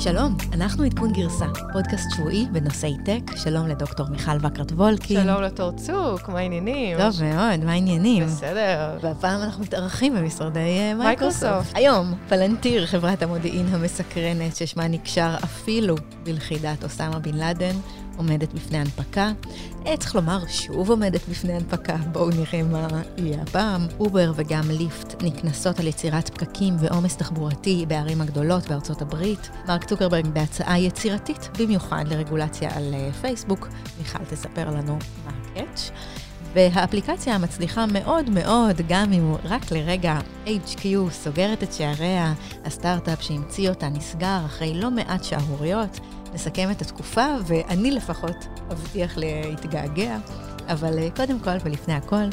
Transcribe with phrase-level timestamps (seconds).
[0.00, 3.36] שלום, אנחנו עדכון גרסה, פודקאסט שבועי בנושאי טק.
[3.36, 5.22] שלום לדוקטור מיכל וקרט וולקין.
[5.22, 6.98] שלום לתור צוק, מה העניינים?
[6.98, 8.26] טוב מאוד, מה העניינים?
[8.26, 8.98] בסדר.
[9.02, 11.42] והפעם אנחנו מתארחים במשרדי אה, מייקרוסופט.
[11.42, 11.76] מייקרוסופט.
[11.76, 17.74] היום, פלנטיר, חברת המודיעין המסקרנת, ששמה נקשר אפילו בלכידת אוסמה בן לאדן,
[18.16, 19.32] עומדת בפני הנפקה.
[19.98, 23.86] צריך לומר, שוב עומדת בפני הנפקה, בואו נראה מה יהיה הפעם.
[24.00, 29.50] אובר וגם ליפט נקנסות על יצירת פקקים ועומס תחבורתי בערים הגדולות בארצות הברית.
[29.68, 33.68] מרק צוקרברג בהצעה יצירתית במיוחד לרגולציה על אה, פייסבוק.
[33.98, 35.90] מיכל תספר לנו מה הקאץ'.
[36.54, 42.34] והאפליקציה המצליחה מאוד מאוד, גם אם רק לרגע HQ סוגרת את שעריה,
[42.64, 46.00] הסטארט-אפ שהמציא אותה נסגר אחרי לא מעט שערוריות.
[46.34, 50.18] נסכם את התקופה, ואני לפחות אבטיח להתגעגע.
[50.68, 52.24] אבל אה, קודם כל ולפני הכל,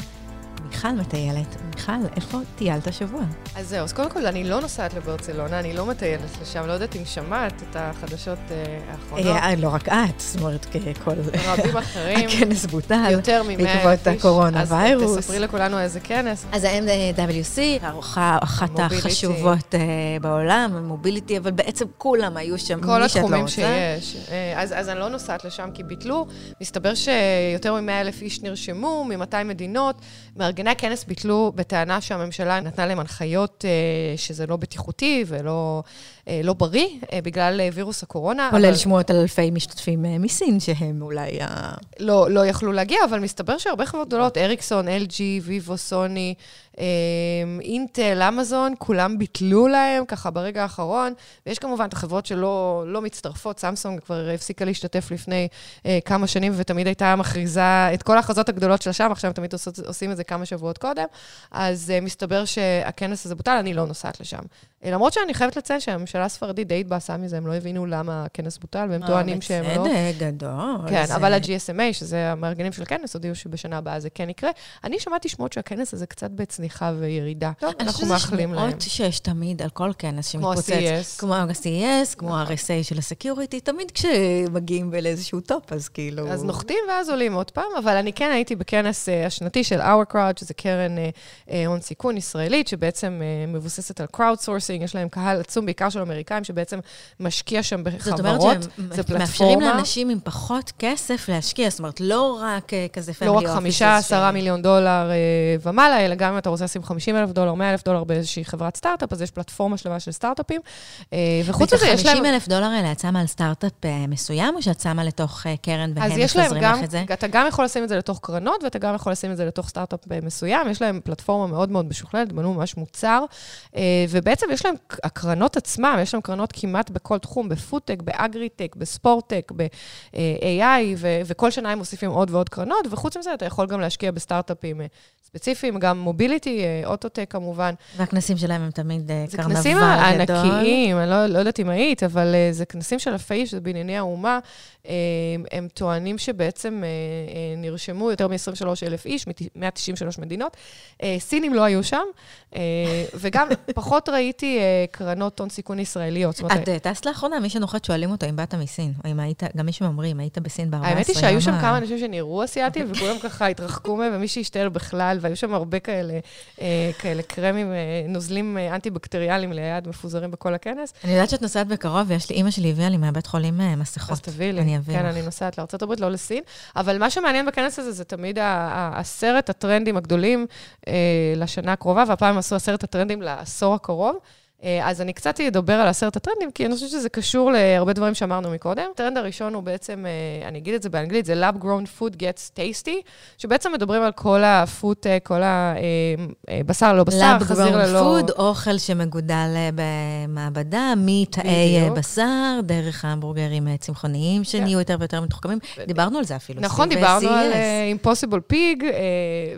[0.64, 1.56] מיכל מטיילת.
[1.74, 3.20] מיכל, איפה טיילת השבוע?
[3.56, 6.96] אז זהו, אז קודם כל, אני לא נוסעת לברצלונה, אני לא מטיילת לשם, לא יודעת
[6.96, 9.26] אם שמעת את החדשות אה, האחרונות.
[9.26, 10.66] אה, לא רק את, זאת אומרת,
[11.04, 11.10] כל...
[11.46, 12.28] רבים אחרים.
[12.28, 13.08] הכנס בוטל.
[13.10, 15.18] יותר מ-100 בעקבות הקורונה אז ויירוס.
[15.18, 16.46] תספרי לכולנו איזה כנס.
[16.52, 18.70] אז ה-MWC, הארוחה אחת.
[18.78, 19.80] החשובות אה,
[20.20, 23.54] בעולם, המוביליטי, אבל בעצם כולם היו שם, כל מי שאת לא התחומים רוצה.
[24.00, 24.16] שיש.
[24.30, 26.26] אה, אז, אז אני לא נוסעת לשם כי ביטלו.
[26.60, 30.00] מסתבר שיותר מ-100 אלף איש נרשמו, מ-200 מדינות.
[30.48, 35.82] מארגני הכנס ביטלו בטענה שהממשלה נתנה להם הנחיות אה, שזה לא בטיחותי ולא
[36.44, 38.48] לא בריא, אה, בגלל אה, וירוס הקורונה.
[38.50, 41.74] כולל אבל שמועות על אלפי משתתפים אה, מסין, שהם אולי ה...
[42.00, 46.34] לא, לא יכלו להגיע, אבל מסתבר שהרבה חברות גדולות, אריקסון, LG, ויבו, סוני,
[46.80, 46.84] אה,
[47.60, 51.12] אינטל, אמזון, כולם ביטלו להם ככה ברגע האחרון.
[51.46, 55.48] ויש כמובן את החברות שלא לא מצטרפות, סמסונג כבר הפסיקה להשתתף לפני
[55.86, 59.78] אה, כמה שנים, ותמיד הייתה מכריזה את כל ההכרזות הגדולות שלה שם, עכשיו תמיד עושות,
[59.78, 61.04] עושים את זה כמה שבועות קודם.
[61.50, 64.42] אז אה, מסתבר שהכנס הזה בוטל, אני לא נוסעת לשם.
[64.84, 68.58] אה, למרות שאני חייבת לציין שהממשלה הספרדית די התבאסה מזה, הם לא הבינו למה הכנס
[68.58, 69.84] בוטל, והם טוענים שהם לא...
[69.84, 70.88] בצדק גדול.
[70.88, 74.50] כן, אבל ה-GSMA, שזה המארגנים של הכנס, הודיעו שבשנה הבאה זה כן יקרה.
[74.84, 77.52] אני שמעתי שמועות שהכנס הזה קצת בצניחה וירידה.
[77.58, 78.70] טוב, אני אנחנו חושבת מאחלים שזה להם.
[78.70, 80.72] שמועות שיש תמיד על כל כנס כמו שמתפוצץ.
[80.72, 81.20] ה-CES.
[81.20, 86.28] כמו ה-CES, כמו ה-RSA של ה security, תמיד כשמגיעים לאיזשהו top, אז כאילו...
[86.28, 90.12] אז נוחתים ואז עולים עוד פעם, אבל אני כן הייתי בכנס אה, השנתי של Our
[90.12, 91.10] Crowd, שזה קרן אה,
[91.50, 95.88] אה, הון סיכון ישראלית, שבעצם אה, מבוססת על crowd sourcing, יש להם קהל עצום, בעיקר
[95.88, 96.78] של אמריקאים, שבעצם
[97.20, 98.62] משקיע שם זאת אומרת בחברות.
[98.62, 99.74] שהם זה מאפשרים פלטפורמה.
[99.74, 104.30] לאנשים עם פחות כסף להשקיע, זאת אומרת, לא רק אה, כזה לא רק חמישה, עשרה
[104.30, 105.16] ש- מיליון דולר אה,
[105.62, 108.76] ומעלה, אלא גם אם אתה רוצה לשים 50 אלף דולר, 100 אלף דולר באיזושהי חברת
[108.76, 110.60] סטארט-אפ, אז יש פלטפורמה שלמה של סטארט-אפים.
[111.12, 112.16] אה, וחוץ מזה, יש להם...
[112.24, 115.54] ה-50 אלף דולר האלה, את שמה על סטארט-אפ אה, מסוים, או שאת שמה לתוך אה,
[115.62, 117.04] קרן והם מפזרים לך את זה?
[117.12, 119.68] אתה גם יכול לשים את זה לתוך קרנות, ואתה גם יכול לשים את זה לתוך
[119.68, 120.68] סטארט-אפ מסוים.
[120.70, 123.24] יש להם פלטפורמה מאוד מאוד משוכללת, בנו ממש מוצר,
[124.10, 128.76] ובעצם יש להם, הקרנות עצמם, יש להם קרנות כמעט בכל תחום, ב foodtech, ב agritech,
[128.76, 133.66] ב sport-tech, ב-AI, ו- וכל שנה הם מוסיפים עוד ועוד קרנות, וחוץ מזה, אתה יכול
[133.66, 134.86] גם להשקיע בסטארט-אפים אה,
[135.24, 137.74] ספציפיים, גם mobility, אה, autotech כמובן.
[137.96, 140.36] והכנסים שלהם הם תמיד אה, זה קרנבל כנסים גדול.
[140.36, 143.96] ענקיים, אני לא, לא יודעת אם היית, אבל זה כנסים של אלפי איש, זה בענייני
[143.96, 144.38] האומה.
[144.82, 144.90] Uh,
[145.52, 146.82] הם טוענים שבעצם
[147.56, 150.56] נרשמו יותר מ-23 אלף איש, מ-193 מדינות.
[151.18, 152.04] סינים לא היו שם,
[153.14, 154.58] וגם פחות ראיתי
[154.90, 156.36] קרנות הון סיכון ישראליות.
[156.36, 159.20] זאת אומרת, את אה, טסת לאחרונה, מי שנוחת שואלים אותו אם באת מסין, או אם
[159.20, 162.86] היית, גם מי שאומרים, היית בסין ב-14 האמת היא שהיו שם כמה אנשים שנראו אסיאתים,
[162.90, 166.18] וכולם ככה התרחקו מהם, ומי שהשתעל בכלל, והיו שם הרבה כאלה,
[166.60, 167.76] אה, כאלה קרמים, אה,
[168.08, 170.94] נוזלים אנטי-בקטריאליים ליד, מפוזרים בכל הכנס.
[171.04, 174.10] אני יודעת שאת נוסעת בקרוב, ויש לי, אימא שלי הביאה לי מהבית חולים מסכות.
[174.10, 174.60] אז תביאי לי.
[174.60, 175.14] אני אביא כן, לך.
[175.14, 176.42] אני נוסעת לארה"ב, לא לסין.
[176.76, 178.38] אבל מה שמעניין בכנס הזה, זה תמיד
[178.94, 180.46] עשרת הטרנדים הגדולים
[181.36, 184.18] לשנה הקרובה, והפעם עשו עשרת הטרנדים לעשור הקרוב.
[184.64, 188.14] אה, אז אני קצת אדבר על עשרת הטרנדים, כי אני חושבת שזה קשור להרבה דברים
[188.14, 188.84] שאמרנו מקודם.
[188.94, 192.56] הטרנד הראשון הוא בעצם, אה, אני אגיד את זה באנגלית, זה Lab Grown Food Gets
[192.56, 193.08] Tasty,
[193.38, 198.00] שבעצם מדברים על כל הפודטק, כל הבשר ללא בשר, לאב חזיר ללא...
[198.00, 201.98] food, אוכל שמגודל אה, במעבדה, מתאי אה, בדיוק.
[201.98, 205.58] בשר, דרך ההמבורגרים אה, צמחוניים שנהיו יותר ויותר מתוחכמים.
[205.86, 206.60] דיברנו על זה אפילו.
[206.60, 207.28] נכון, דיברנו.
[207.28, 207.52] על
[207.88, 208.84] Impossible Pig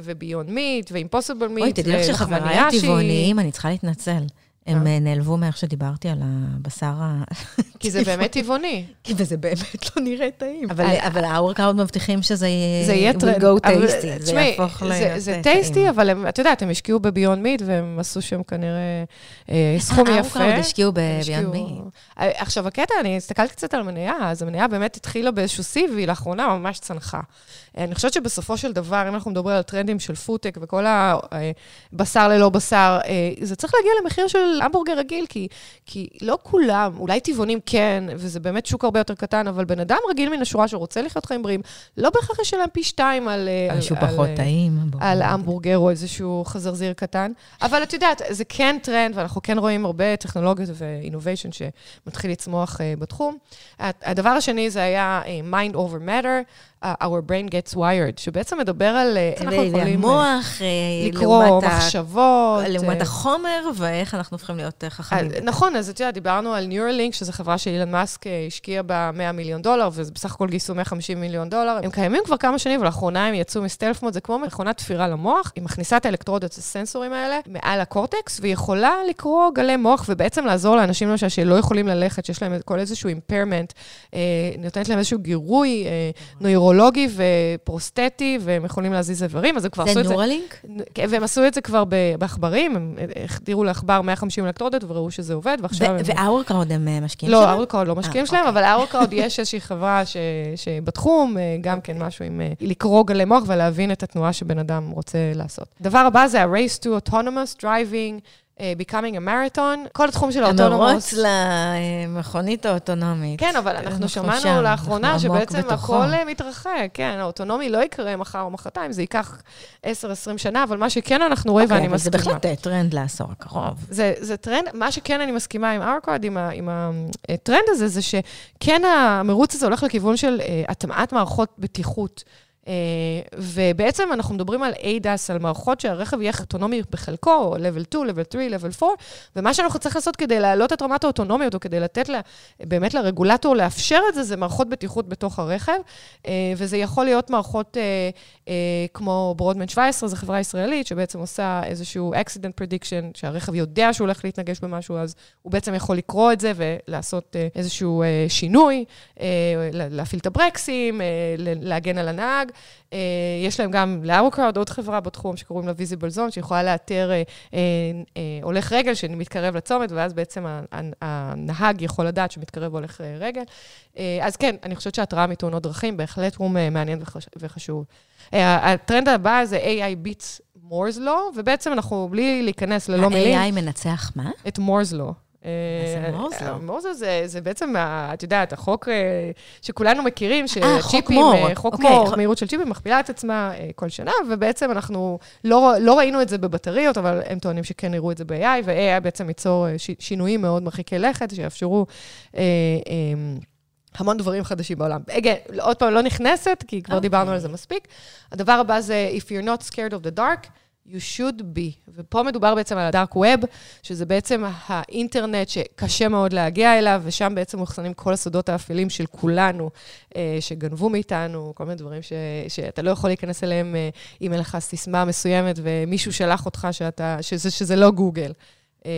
[0.02, 1.64] ו Beyond Meat ו Impossible Meat.
[1.64, 4.22] אוי, תדעי לך שחבריי הטבעוניים, אני צריכה להתנצל.
[4.66, 4.92] הם אה?
[4.92, 7.22] אה, נעלבו מאיך שדיברתי על הבשר ה...
[7.80, 8.84] כי זה באמת טבעוני.
[9.04, 10.70] כי וזה באמת לא נראה טעים.
[10.70, 10.84] אבל,
[11.24, 12.86] אה, ה-OurCrowd מבטיחים שזה יהיה...
[12.86, 13.42] זה יהיה טרנד.
[13.44, 15.88] go tasty, זה תשמעי, יהפוך להיות זה- זה אה, tasty.
[15.90, 19.04] אבל את יודעת, הם השקיעו ב Beyond Meat, והם עשו שם כנראה
[19.50, 20.40] אה, סכום אה, יפה.
[20.40, 21.80] ה-OurCrowd השקיעו הם ב Beyond השקיעו- Meat.
[22.20, 26.06] אה, עכשיו, הקטע, אני הסתכלתי קצת על המניה, אז המניה באמת התחילה באיזשהו שיא, והיא
[26.06, 27.20] לאחרונה ממש צנחה.
[27.78, 30.84] אה, אני חושבת שבסופו של דבר, אם אנחנו מדברים על טרנדים של פודטק וכל
[31.92, 33.10] הבשר ללא בשר, אה,
[33.42, 35.48] זה צריך להגיע למחיר של המבורגר רגיל, כי,
[35.86, 39.98] כי לא כולם, אולי טבעונים כן, וזה באמת שוק הרבה יותר קטן, אבל בן אדם
[40.10, 41.60] רגיל מן השורה שרוצה לחיות חיים בריאים,
[41.96, 43.48] לא בהכרח ישלם פי שתיים על...
[43.78, 44.78] משהו על, פחות על, טעים.
[45.00, 47.32] על המבורגר או איזשהו חזרזיר קטן.
[47.62, 52.76] אבל את יודעת, זה כן טרנד, ואנחנו כן רואים הרבה טכנולוגיות ו innovation שמתחיל לצמוח
[52.76, 53.36] uh, בתחום.
[53.80, 55.22] הדבר השני זה היה
[55.52, 56.44] Mind Over Matter.
[56.84, 60.04] Our Brain Gets Wired, שבעצם מדבר על אה, איך אנחנו יכולים...
[60.04, 62.62] המוח, אה, לקרוא מחשבות.
[62.68, 65.30] לעומת אה, החומר, ואיך אנחנו הופכים להיות חכמים.
[65.42, 69.62] נכון, אז את יודעת, דיברנו על Neuralink, שזו חברה שאילן מאסק השקיע בה 100 מיליון
[69.62, 71.78] דולר, ובסך הכל גייסו 150 מיליון דולר.
[71.82, 75.08] הם קיימים כבר כמה שנים, ולאחרונה הם יצאו מ stealth mode, זה כמו מכונת תפירה
[75.08, 80.44] למוח, היא מכניסה את האלקטרודות, הסנסורים האלה, מעל הקורטקס, והיא יכולה לקרוא גלי מוח, ובעצם
[80.44, 83.72] לעזור לאנשים למשל שלא יכולים ללכת, שיש להם כל איזשהו impairment,
[84.58, 85.86] נותנת להם איזשהו גירוי
[86.40, 90.08] נוירו נוירולוגי ופרוסטטי, והם יכולים להזיז איברים, אז הם כבר עשו את זה...
[90.08, 90.62] זה Neuralink?
[90.94, 91.84] כן, והם עשו את זה כבר
[92.18, 95.96] בעכברים, הם החדירו לעכבר 150 אלקטרודות וראו שזה עובד, ועכשיו הם...
[96.04, 97.50] ו OurCrowd הם אה, משקיעים לא, שלהם?
[97.50, 98.62] לא, OurCrowd לא משקיעים אה, שלהם, אוקיי.
[98.62, 100.02] אבל OurCrowd יש איזושהי חברה
[100.56, 105.18] שבתחום, אה, גם כן משהו עם לקרוא גלי מוח ולהבין את התנועה שבן אדם רוצה
[105.34, 105.68] לעשות.
[105.80, 108.20] הדבר הבא זה ה-Race to Autonomous Driving.
[108.60, 111.14] Uh, Becoming a Marathon, כל התחום של האוטונומוס.
[111.14, 111.14] המרוץ
[112.08, 113.40] למכונית האוטונומית.
[113.40, 118.40] כן, אבל אנחנו שמענו שם, לאחרונה שבעצם הכל אה, מתרחק, כן, האוטונומי לא יקרה מחר
[118.40, 119.42] או מחרתיים, זה ייקח
[119.86, 119.88] 10-20
[120.36, 122.18] שנה, אבל מה שכן אנחנו רואים, okay, ואני מסכימה.
[122.18, 123.86] זה בהחלט טרנד לעשור הקרוב.
[123.90, 126.68] זה, זה טרנד, מה שכן אני מסכימה עם OurCrowd, עם, עם
[127.28, 132.24] הטרנד הזה, זה שכן המרוץ הזה הולך לכיוון של uh, הטמעת מערכות בטיחות.
[132.64, 132.68] Uh,
[133.36, 138.24] ובעצם אנחנו מדברים על ADAS, על מערכות שהרכב יהיה אוטונומי בחלקו, או level 2, level
[138.32, 138.94] 3, level 4,
[139.36, 142.20] ומה שאנחנו צריכים לעשות כדי להעלות את רמת האוטונומיות, או כדי לתת לה,
[142.60, 145.72] באמת לרגולטור לאפשר את זה, זה מערכות בטיחות בתוך הרכב,
[146.22, 147.76] uh, וזה יכול להיות מערכות
[148.46, 148.50] uh,
[148.94, 154.24] כמו ברודמן 17, זו חברה ישראלית, שבעצם עושה איזשהו accident prediction, שהרכב יודע שהוא הולך
[154.24, 158.84] להתנגש במשהו, אז הוא בעצם יכול לקרוא את זה ולעשות איזשהו שינוי,
[159.72, 161.00] להפעיל את הברקסים,
[161.38, 162.49] להגן על הנהג.
[162.90, 162.94] Uh,
[163.46, 167.54] יש להם גם לארוקראוד עוד חברה בתחום שקוראים לה Visible Zone, שיכולה לאתר uh, uh,
[168.42, 170.46] הולך רגל שמתקרב לצומת, ואז בעצם
[171.02, 173.42] הנהג יכול לדעת שמתקרב הולך רגל.
[174.22, 177.84] אז כן, אני חושבת שהתראה מתאונות דרכים בהחלט הוא מעניין וחש, וחשוב.
[178.32, 183.38] הטרנד הבא זה AI Beats Moore's Law, ובעצם אנחנו, בלי להיכנס ללא מילים...
[183.38, 184.30] ה-AI מנצח מה?
[184.48, 185.29] את Moore's Law.
[185.42, 186.58] זה מורז לא?
[186.58, 189.30] מורז זה, זה בעצם, את יודעת, החוק אה,
[189.62, 191.90] שכולנו מכירים, שצ'יפים, חוק אוקיי.
[191.90, 196.22] מור, מהירות של צ'יפים מכפילה את עצמה אה, כל שנה, ובעצם אנחנו לא, לא ראינו
[196.22, 199.74] את זה בבטריות, אבל הם טוענים שכן יראו את זה ב-AI, ו-AI בעצם ייצור אה,
[199.98, 201.86] שינויים מאוד מרחיקי לכת, שיאפשרו...
[203.98, 205.00] המון דברים חדשים בעולם.
[205.60, 207.00] עוד פעם, לא נכנסת, כי כבר okay.
[207.00, 207.88] דיברנו על זה מספיק.
[208.32, 210.48] הדבר הבא זה, If you're not scared of the dark,
[210.86, 211.90] you should be.
[211.94, 213.40] ופה מדובר בעצם על הדארק ווב,
[213.82, 219.70] שזה בעצם האינטרנט שקשה מאוד להגיע אליו, ושם בעצם מוחסנים כל הסודות האפלים של כולנו,
[220.16, 222.12] אה, שגנבו מאיתנו, כל מיני דברים ש,
[222.48, 223.88] שאתה לא יכול להיכנס אליהם אה,
[224.20, 228.32] אם אין לך סיסמה מסוימת ומישהו שלח אותך שאתה, שזה, שזה לא גוגל.
[228.84, 228.90] אמ,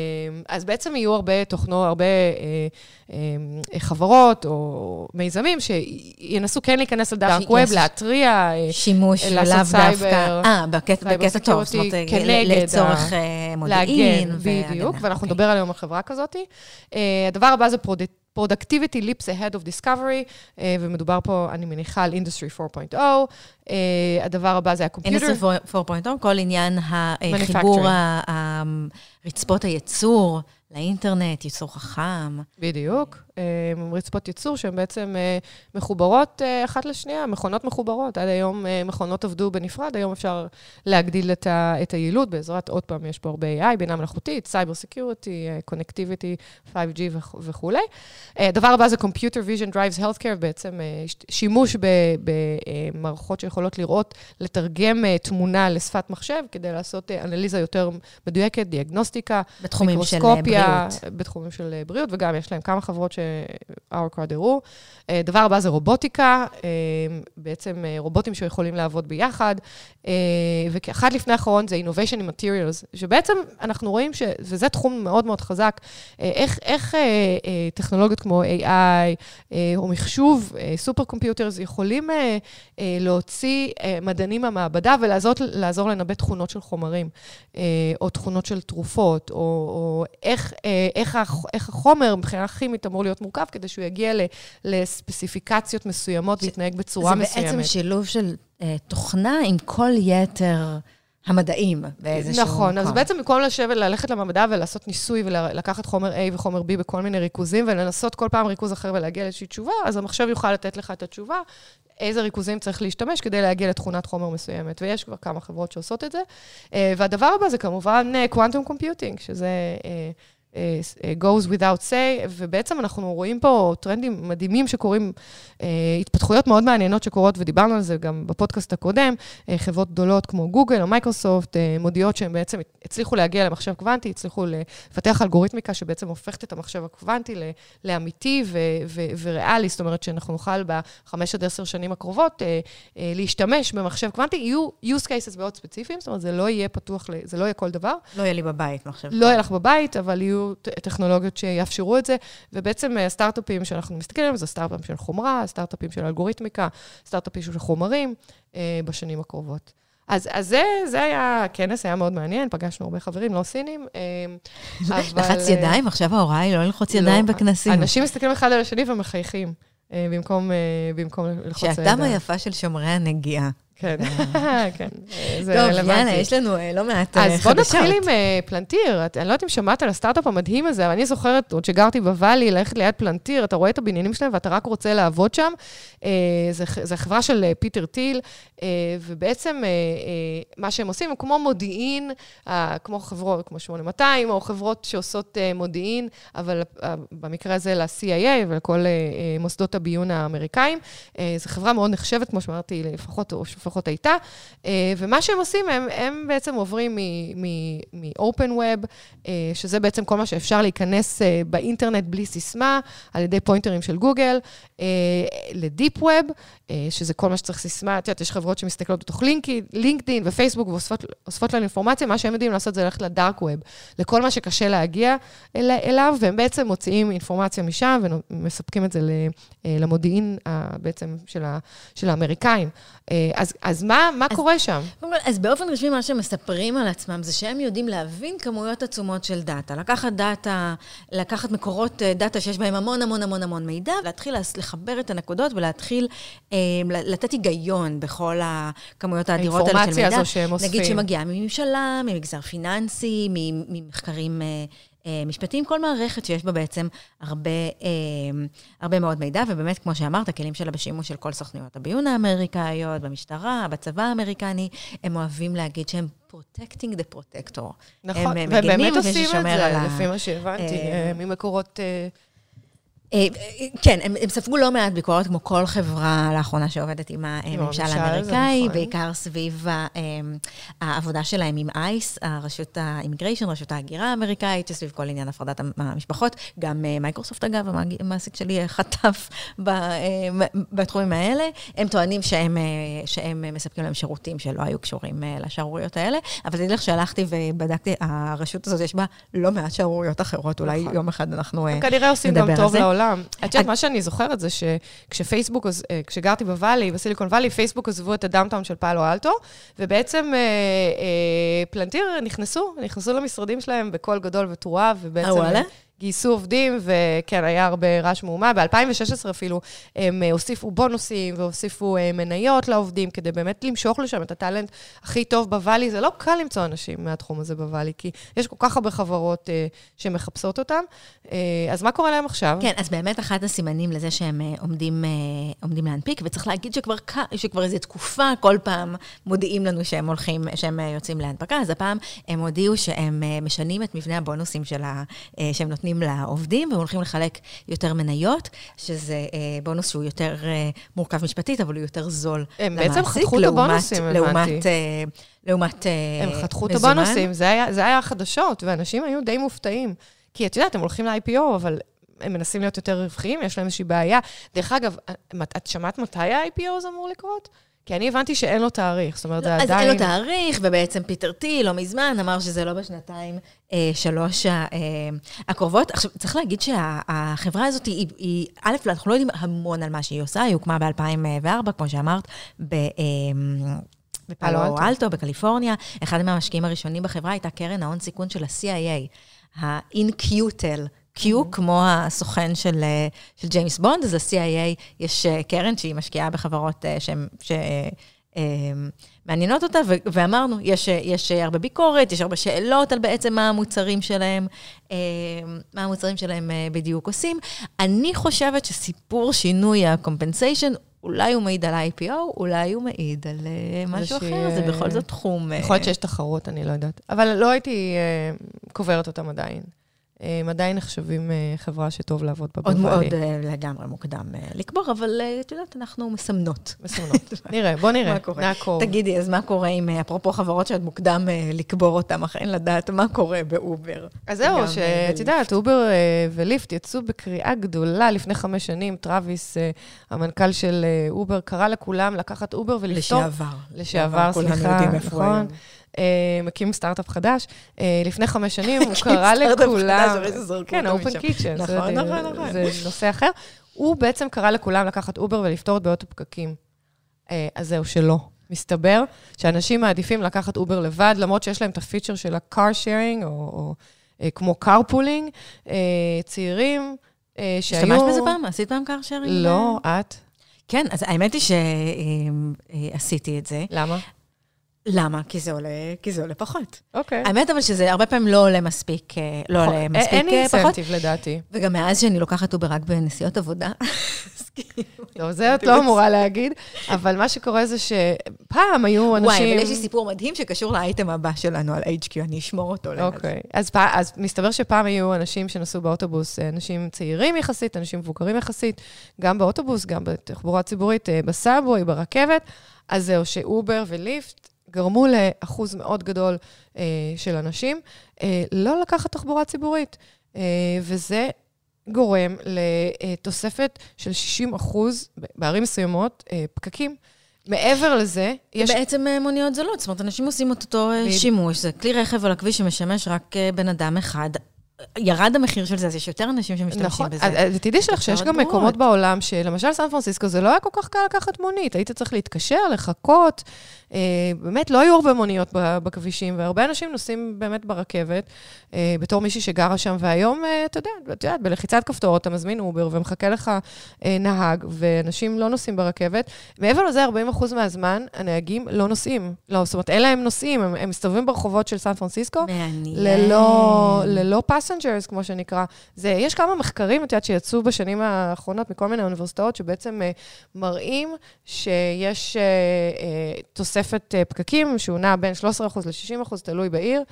[0.48, 2.66] אז בעצם יהיו הרבה תוכנו, הרבה אה,
[3.12, 10.66] אה, חברות או מיזמים שינסו כן להיכנס לדארק ווב, להתריע, אה, שימוש לאו דווקא, אה,
[10.70, 11.94] בקטע טוב, זאת אומרת,
[12.46, 13.12] לצורך
[13.56, 14.28] מודיעין.
[14.28, 16.36] להגן, בדיוק, ואנחנו נדבר היום על חברה כזאת.
[17.28, 17.76] הדבר הבא זה.
[18.38, 20.24] Productivity Leaps Ahead of Discovery,
[20.56, 22.60] uh, ומדובר פה, אני מניחה, על Industry
[22.92, 22.94] 4.0.
[22.94, 23.70] Uh,
[24.22, 25.26] הדבר הבא זה הקומפיוטר.
[25.26, 27.86] Industry 4.0, כל עניין החיבור
[29.26, 30.40] רצפות הייצור
[30.74, 32.38] לאינטרנט, ייצור חכם.
[32.58, 33.16] בדיוק.
[33.38, 33.42] אה,
[33.92, 35.38] רצפות ייצור שהן בעצם אה,
[35.74, 38.18] מחוברות אה, אחת לשנייה, מכונות מחוברות.
[38.18, 40.46] עד היום מכונות עבדו בנפרד, היום אפשר
[40.86, 44.74] להגדיל את, ה, את היעילות בעזרת, עוד פעם, יש פה הרבה AI, בינה מלאכותית, cyber
[44.74, 46.36] security, connectivity,
[46.74, 47.00] 5G
[47.38, 47.78] וכולי.
[48.36, 50.80] הדבר הבא זה Computer Vision Drives Healthcare, בעצם
[51.30, 51.76] שימוש
[52.24, 57.90] במערכות שיכולות לראות, לתרגם תמונה לשפת מחשב, כדי לעשות אנליזה יותר
[58.26, 60.18] מדויקת, דיאגנוסטיקה, בתחומים של
[60.66, 61.16] בריאות.
[61.16, 63.18] בתחומים של בריאות, וגם יש להם כמה חברות ש...
[63.92, 64.60] ש-OurCrowd הראו.
[65.10, 66.68] אה, דבר הבא זה רובוטיקה, אה,
[67.36, 69.54] בעצם אה, רובוטים שיכולים לעבוד ביחד.
[70.70, 74.22] ואחד לפני האחרון זה Innovation in Materials, שבעצם אנחנו רואים ש...
[74.40, 75.80] וזה תחום מאוד מאוד חזק,
[76.18, 76.94] איך, איך
[77.74, 78.66] טכנולוגיות כמו AI
[79.76, 82.10] או מחשוב, סופר קומפיוטרס, יכולים
[82.78, 87.08] להוציא מדענים מהמעבדה ולעזור לנבא תכונות של חומרים,
[88.00, 90.51] או תכונות של תרופות, או, או איך,
[90.96, 91.18] איך,
[91.52, 94.12] איך החומר מבחינה כימית אמור להיות מורכב, כדי שהוא יגיע
[94.64, 97.48] לספציפיקציות מסוימות, להתנהג בצורה זה מסוימת.
[97.50, 100.78] זה בעצם שילוב של uh, תוכנה עם כל יתר
[101.26, 102.86] המדעים באיזשהו נכון, מקום.
[102.86, 107.18] אז בעצם במקום לשבת, ללכת למעבדה ולעשות ניסוי ולקחת חומר A וחומר B בכל מיני
[107.18, 111.02] ריכוזים, ולנסות כל פעם ריכוז אחר ולהגיע לאיזושהי תשובה, אז המחשב יוכל לתת לך את
[111.02, 111.40] התשובה,
[112.00, 114.82] איזה ריכוזים צריך להשתמש כדי להגיע לתכונת חומר מסוימת.
[114.82, 116.20] ויש כבר כמה חברות שעושות את זה.
[116.74, 119.48] אה, והדבר הבא זה כמובן quantum computing, שזה...
[120.56, 125.12] אה, goes without say, ובעצם אנחנו רואים פה טרנדים מדהימים שקורים,
[125.62, 125.68] אה,
[126.00, 129.14] התפתחויות מאוד מעניינות שקורות, ודיברנו על זה גם בפודקאסט הקודם,
[129.48, 134.46] אה, חברות גדולות כמו גוגל או מייקרוסופט מודיעות שהן בעצם הצליחו להגיע למחשב קוונטי, הצליחו
[134.46, 137.34] לפתח אלגוריתמיקה שבעצם הופכת את המחשב הקוונטי
[137.84, 142.42] לאמיתי ו- ו- וריאלי, זאת אומרת שאנחנו נוכל בחמש עד עשר שנים הקרובות
[142.96, 147.38] להשתמש במחשב קוונטי, יהיו use cases מאוד ספציפיים, זאת אומרת, זה לא יהיה פתוח, זה
[147.38, 147.94] לא יהיה כל דבר.
[148.16, 149.08] לא יהיה לי בבית מחשב.
[149.12, 150.41] לא יהיה לך בבית, אבל יהיו
[150.82, 152.16] טכנולוגיות שיאפשרו את זה,
[152.52, 156.68] ובעצם אה, סטארט-אפים שאנחנו מסתכלים עליהם, זה סטארט-אפים של חומרה, סטארט-אפים של אלגוריתמיקה,
[157.06, 158.14] סטארט-אפים של חומרים
[158.56, 159.72] אה, בשנים הקרובות.
[160.08, 164.00] אז, אז זה, זה היה, הכנס היה מאוד מעניין, פגשנו הרבה חברים, לא סינים, אה,
[164.88, 165.00] אבל...
[165.16, 167.72] לחץ ידיים, עכשיו ההוראה היא לא ללחוץ ידיים לא, בכנסים.
[167.72, 169.52] אנשים מסתכלים אחד על השני ומחייכים,
[170.10, 170.50] במקום,
[170.96, 171.88] במקום ללחוץ ידיים.
[171.88, 173.50] שעתם היפה של שומרי הנגיעה.
[173.76, 173.96] כן,
[174.76, 174.88] כן.
[175.42, 175.80] זה רלוונטי.
[175.80, 177.32] טוב, יאללה, יש לנו אה, לא מעט חדשות.
[177.32, 179.06] אז בוא נתחיל עם אה, פלנטיר.
[179.16, 182.50] אני לא יודעת אם שמעת על הסטארט-אפ המדהים הזה, אבל אני זוכרת, עוד שגרתי בוואלי,
[182.50, 185.52] ללכת ליד פלנטיר, אתה רואה את הבניינים שלהם ואתה רק רוצה לעבוד שם.
[186.04, 186.10] אה,
[186.82, 188.20] זו חברה של פיטר טיל,
[189.00, 189.62] ובעצם
[190.56, 192.10] מה שהם עושים, הם כמו מודיעין,
[192.84, 196.62] כמו חברות, כמו 8200, או חברות שעושות מודיעין, אבל
[197.12, 198.84] במקרה הזה ל-CIA ולכל
[199.40, 200.78] מוסדות הביון האמריקאים.
[201.18, 204.16] זו חברה מאוד נחשבת, כמו שאמרתי, לפחות, לפחות הייתה,
[204.66, 208.86] אה, ומה שהם עושים, הם, הם בעצם עוברים מ-open web,
[209.28, 212.80] אה, שזה בעצם כל מה שאפשר להיכנס אה, באינטרנט בלי סיסמה,
[213.12, 214.38] על ידי פוינטרים של גוגל,
[215.52, 216.26] לדיפ ווב,
[216.90, 217.98] שזה כל מה שצריך סיסמה.
[217.98, 219.22] את יודעת, יש חברות שמסתכלות בתוך
[219.72, 223.60] לינקדאין ופייסבוק ואוספות לנו אינפורמציה, מה שהם יודעים לעשות זה ללכת לדארק ווב,
[223.98, 225.16] לכל מה שקשה להגיע
[225.56, 229.00] אל, אליו, והם בעצם מוציאים אינפורמציה משם ומספקים את זה
[229.64, 230.38] למודיעין
[230.80, 231.58] בעצם של, ה,
[231.94, 232.68] של האמריקאים.
[233.34, 234.80] אז, אז מה, מה אז, קורה שם?
[235.24, 239.42] אז באופן רשמי, מה שהם מספרים על עצמם זה שהם יודעים להבין כמויות עצומות של
[239.42, 239.74] דאטה.
[239.74, 240.74] לקחת דאטה,
[241.12, 245.52] לקחת מקורות אה, דאטה שיש בהם המון המון המון המון מידע, להתחיל לחבר את הנקודות
[245.52, 246.08] ולהתחיל
[246.52, 250.00] אה, לתת היגיון בכל הכמויות האדירות האלה של מידע.
[250.00, 250.70] האינפורמציה הזו שהם אוספים.
[250.70, 253.28] נגיד שמגיעה מממשלה, ממגזר פיננסי,
[253.68, 254.42] ממחקרים...
[254.42, 254.64] אה,
[255.26, 256.88] משפטים, כל מערכת שיש בה בעצם
[257.20, 257.50] הרבה,
[257.82, 257.88] אה,
[258.80, 263.66] הרבה מאוד מידע, ובאמת, כמו שאמרת, הכלים שלה בשימוש של כל סוכנויות הביון האמריקאיות, במשטרה,
[263.70, 264.68] בצבא האמריקני,
[265.04, 267.72] הם אוהבים להגיד שהם protecting the protector.
[268.04, 270.78] נכון, הם ובאמת עושים את זה, לפי מה שהבנתי,
[271.14, 271.80] ממקורות...
[271.80, 272.08] אה,
[273.82, 278.60] כן, הם, הם ספגו לא מעט ביקורת, כמו כל חברה לאחרונה שעובדת עם הממשל האמריקאי,
[278.62, 278.74] נכון.
[278.74, 279.66] בעיקר סביב
[279.96, 280.36] אמ,
[280.80, 286.36] העבודה שלהם עם ICE, הרשות ה immigration, רשות ההגירה האמריקאית, סביב כל עניין הפרדת המשפחות.
[286.58, 287.66] גם אה, מייקרוסופט, אגב,
[288.00, 289.28] המעסיק שלי חטף
[290.72, 291.44] בתחומים האלה.
[291.76, 292.62] הם טוענים שהם, אה,
[293.06, 298.66] שהם מספקים להם שירותים שלא היו קשורים לשערוריות האלה, אבל תדעי לך שהלכתי ובדקתי, הרשות
[298.66, 299.04] הזאת, יש בה
[299.34, 300.94] לא מעט שערוריות אחרות, אולי נכון.
[300.94, 301.88] יום אחד אנחנו נדבר על זה.
[301.88, 303.01] כנראה עושים גם טוב לעולם.
[303.02, 303.22] העולם.
[303.44, 308.14] את יודעת, מה שאני זוכרת זה שכשפייסבוק, אה, כשגרתי ב Valley, בסיליקון וואלי, פייסבוק עזבו
[308.14, 309.32] את ה downtown של פאלו אלטו,
[309.78, 315.28] ובעצם אה, אה, פלנטיר נכנסו, נכנסו למשרדים שלהם בקול גדול ותרועה, ובעצם...
[315.28, 315.60] אה, וואלה?
[316.02, 318.52] גייסו עובדים, וכן, היה הרבה רעש מהומה.
[318.52, 319.60] ב-2016 אפילו
[319.96, 324.70] הם אה, הוסיפו בונוסים והוסיפו אה, מניות לעובדים, כדי באמת למשוך לשם את הטאלנט
[325.02, 325.90] הכי טוב בוואלי.
[325.90, 329.66] זה לא קל למצוא אנשים מהתחום הזה בוואלי, כי יש כל כך הרבה חברות אה,
[329.96, 330.84] שמחפשות אותם.
[331.32, 332.58] אה, אז מה קורה להם עכשיו?
[332.60, 335.10] כן, אז באמת אחד הסימנים לזה שהם אה, עומדים, אה,
[335.62, 336.94] עומדים להנפיק, וצריך להגיד שכבר,
[337.34, 338.94] שכבר איזו תקופה, כל פעם
[339.26, 344.18] מודיעים לנו שהם הולכים, שהם יוצאים להנפקה, אז הפעם הם הודיעו שהם משנים את מבנה
[344.18, 345.02] הבונוסים שלה,
[345.52, 345.91] שהם נותנים.
[345.92, 351.60] נותנים לעובדים, והם הולכים לחלק יותר מניות, שזה אה, בונוס שהוא יותר אה, מורכב משפטית,
[351.60, 352.90] אבל הוא יותר זול הם למעסיק.
[352.90, 354.20] הם בעצם חתכו את הבונוסים, הבנתי.
[354.20, 354.66] לעומת...
[354.66, 355.04] אה,
[355.46, 355.86] לעומת
[356.22, 359.94] הם אה, חתכו את הבונוסים, זה היה, זה היה החדשות, ואנשים היו די מופתעים.
[360.34, 361.78] כי את יודעת, הם הולכים ל-IPO, אבל
[362.20, 364.18] הם מנסים להיות יותר רווחיים, יש להם איזושהי בעיה.
[364.54, 364.96] דרך אגב,
[365.56, 367.48] את שמעת מתי ה-IPO הזה אמור לקרות?
[367.86, 369.80] כי אני הבנתי שאין לו תאריך, זאת אומרת, זה אז עדיין...
[369.80, 373.38] אז אין לו תאריך, ובעצם פיטר טי לא מזמן אמר שזה לא בשנתיים
[373.72, 374.68] אה, שלוש אה,
[375.48, 375.90] הקרובות.
[375.90, 380.22] עכשיו, צריך להגיד שהחברה הזאת היא, היא, א', אנחנו לא יודעים המון על מה שהיא
[380.22, 382.28] עושה, היא הוקמה ב-2004, כמו שאמרת,
[382.68, 382.74] ב...
[382.74, 382.88] אה,
[384.28, 385.74] בפאלו אלטו, בקליפורניה.
[386.02, 389.08] אחד מהמשקיעים הראשונים בחברה הייתה קרן ההון סיכון של ה-CIA,
[389.60, 390.80] ה-InQtel.
[391.18, 391.50] Q, mm-hmm.
[391.52, 396.84] כמו הסוכן של, אה, של ג'יימס בונד, אז ל-CIA יש אה, קרן שהיא משקיעה בחברות
[396.84, 397.26] אה, שהן...
[399.26, 404.46] מעניינות אותה, ואמרנו, יש, יש הרבה ביקורת, יש הרבה שאלות על בעצם מה המוצרים שלהם,
[405.74, 407.38] מה המוצרים שלהם בדיוק עושים.
[407.80, 413.38] אני חושבת שסיפור שינוי ה-compensation אולי הוא מעיד על IPO, אולי הוא מעיד על
[413.88, 415.52] משהו אחר, זה בכל זאת תחום...
[415.52, 417.00] יכול להיות שיש תחרות, אני לא יודעת.
[417.10, 417.94] אבל לא הייתי
[418.72, 419.62] קוברת אותם עדיין.
[420.22, 422.62] הם עדיין נחשבים חברה שטוב לעבוד בה.
[422.64, 423.04] עוד מאוד
[423.42, 424.24] לגמרי מוקדם
[424.54, 426.74] לקבור, אבל את יודעת, אנחנו מסמנות.
[426.84, 427.32] מסמנות.
[427.52, 428.12] נראה, בוא נראה.
[428.12, 428.42] מה קורה?
[428.42, 428.84] נעקוב.
[428.84, 433.08] תגידי, אז מה קורה עם, אפרופו חברות שעוד מוקדם לקבור אותן, אך אין לדעת מה
[433.08, 434.06] קורה באובר?
[434.26, 435.88] אז זהו, שאת יודעת, אובר
[436.32, 438.96] וליפט יצאו בקריאה גדולה לפני חמש שנים.
[438.96, 439.56] טראביס,
[440.10, 443.18] המנכ"ל של אובר, קרא לכולם לקחת אובר ולפתור...
[443.18, 443.44] לשעבר.
[443.74, 445.46] לשעבר, סליחה, נכון.
[446.44, 447.46] מקים סטארט-אפ חדש.
[448.04, 450.16] לפני חמש שנים הוא קרא לכולם...
[450.66, 451.54] כן, open kitchen.
[451.54, 452.52] נכון, נכון, נכון.
[452.52, 453.30] זה נושא אחר.
[453.72, 456.54] הוא בעצם קרא לכולם לקחת אובר ולפתור את בעיות הפקקים.
[457.54, 458.18] אז זהו, שלא.
[458.50, 459.04] מסתבר
[459.38, 463.74] שאנשים מעדיפים לקחת אובר לבד, למרות שיש להם את ה feature של ה-car sharing, או
[464.34, 465.30] כמו carpooling,
[466.24, 466.96] צעירים
[467.36, 467.58] שהיו...
[467.58, 468.44] השתמשת בזה פעם?
[468.44, 469.28] עשית פעם car sharing?
[469.28, 470.14] לא, את?
[470.68, 471.42] כן, אז האמת היא
[472.92, 473.64] שעשיתי את זה.
[473.70, 473.98] למה?
[474.86, 475.20] למה?
[475.28, 475.68] כי זה עולה,
[476.02, 476.80] כי זה עולה פחות.
[476.94, 477.22] אוקיי.
[477.26, 479.14] האמת אבל שזה הרבה פעמים לא עולה מספיק,
[479.48, 480.12] לא עולה מספיק פחות.
[480.12, 481.40] אין incentive לדעתי.
[481.52, 483.70] וגם מאז שאני לוקחת אובר רק בנסיעות עבודה.
[485.16, 486.52] לא, זה את לא אמורה להגיד,
[486.88, 489.26] אבל מה שקורה זה שפעם היו אנשים...
[489.26, 492.94] וואי, אבל יש לי סיפור מדהים שקשור לאייטם הבא שלנו על HQ, אני אשמור אותו
[492.94, 493.14] לאט.
[493.14, 493.40] אוקיי.
[493.52, 498.80] אז מסתבר שפעם היו אנשים שנסעו באוטובוס, אנשים צעירים יחסית, אנשים מבוגרים יחסית,
[499.20, 502.42] גם באוטובוס, גם בתחבורה ציבורית, בסאבווי, ברכבת.
[502.88, 506.38] אז זהו, שאובר וליפט גרמו לאחוז מאוד גדול
[506.76, 506.82] אה,
[507.16, 507.80] של אנשים
[508.22, 509.96] אה, לא לקחת תחבורה ציבורית.
[510.36, 510.42] אה,
[510.82, 511.28] וזה
[511.88, 516.96] גורם לתוספת של 60 אחוז, בערים מסוימות, אה, פקקים.
[517.46, 518.70] מעבר לזה, יש...
[518.70, 521.10] בעצם מוניות זולות, זאת אומרת, אנשים עושים את אותו ב...
[521.10, 524.30] שימוש, זה כלי רכב על הכביש שמשמש רק בן אדם אחד.
[524.98, 527.10] ירד המחיר של זה, אז יש יותר אנשים שמשתמשים נכון.
[527.10, 527.26] בזה.
[527.26, 530.88] נכון, ותדעי לך שיש גם מקומות בעולם שלמשל סן פרנסיסקו, זה לא היה כל כך
[530.88, 531.76] קל לקחת מונית.
[531.76, 533.42] היית צריך להתקשר, לחכות.
[533.92, 533.98] אה,
[534.40, 538.24] באמת, לא היו הרבה מוניות בכבישים, והרבה אנשים נוסעים באמת ברכבת,
[538.74, 542.60] אה, בתור מישהי שגרה שם, והיום, אה, אתה יודע, את יודעת, בלחיצת כפתור אתה מזמין
[542.60, 543.50] אובר ומחכה לך
[544.20, 546.30] נהג, ואנשים לא נוסעים ברכבת.
[546.58, 549.34] מעבר לזה, 40% מהזמן, הנהגים לא נוסעים.
[549.48, 552.96] לא, זאת אומרת, אין להם נוסעים, הם, הם מסתובבים ברחובות של סן פרנסיסקו, מעניין.
[552.96, 555.64] ללא, ללא passengers, כמו שנקרא.
[555.96, 560.00] זה, יש כמה מחקרים, את יודעת, שיצאו בשנים האחרונות מכל מיני אוניברסיטאות, שבעצם
[560.54, 562.36] מראים שיש
[563.52, 563.81] תוספת
[564.14, 565.44] אה, פקקים, שהוא נע בין 13%
[565.86, 567.02] ל-60%, תלוי בעיר.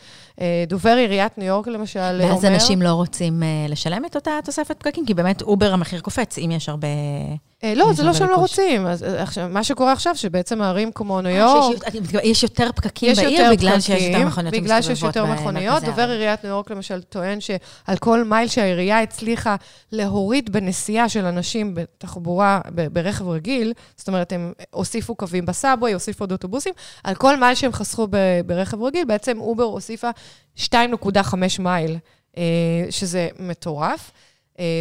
[0.40, 2.32] אה, דובר עיריית ניו יורק, למשל, אומר...
[2.32, 6.38] ואז אנשים לא רוצים אה, לשלם את אותה תוספת פקקים, כי באמת אובר המחיר קופץ,
[6.38, 6.88] אם יש הרבה...
[7.64, 8.86] אה, לא, זה לא שהם לא רוצים.
[8.86, 11.76] אז עכשיו, מה שקורה עכשיו, שבעצם הערים כמו ניו יורק...
[12.22, 15.82] יש יותר פקקים בעיר בגלל שיש יותר מכוניות בגלל שיש יותר מכוניות.
[15.82, 19.56] דובר עיריית ניו יורק, למשל, טוען שעל כל מייל שהעירייה הצליחה
[19.92, 22.60] להוריד בנסיעה של אנשים בתחבורה,
[22.92, 26.72] ברכב רגיל, זאת אומרת, הם הוסיפו קווים ב subway, הוסיפו עוד אוטובוסים,
[27.04, 28.08] על כל מייל שהם חסכו
[28.46, 30.10] ברכב רגיל, בעצם אובר הוסיפה
[30.56, 31.98] 2.5 מייל,
[32.90, 34.10] שזה מטורף.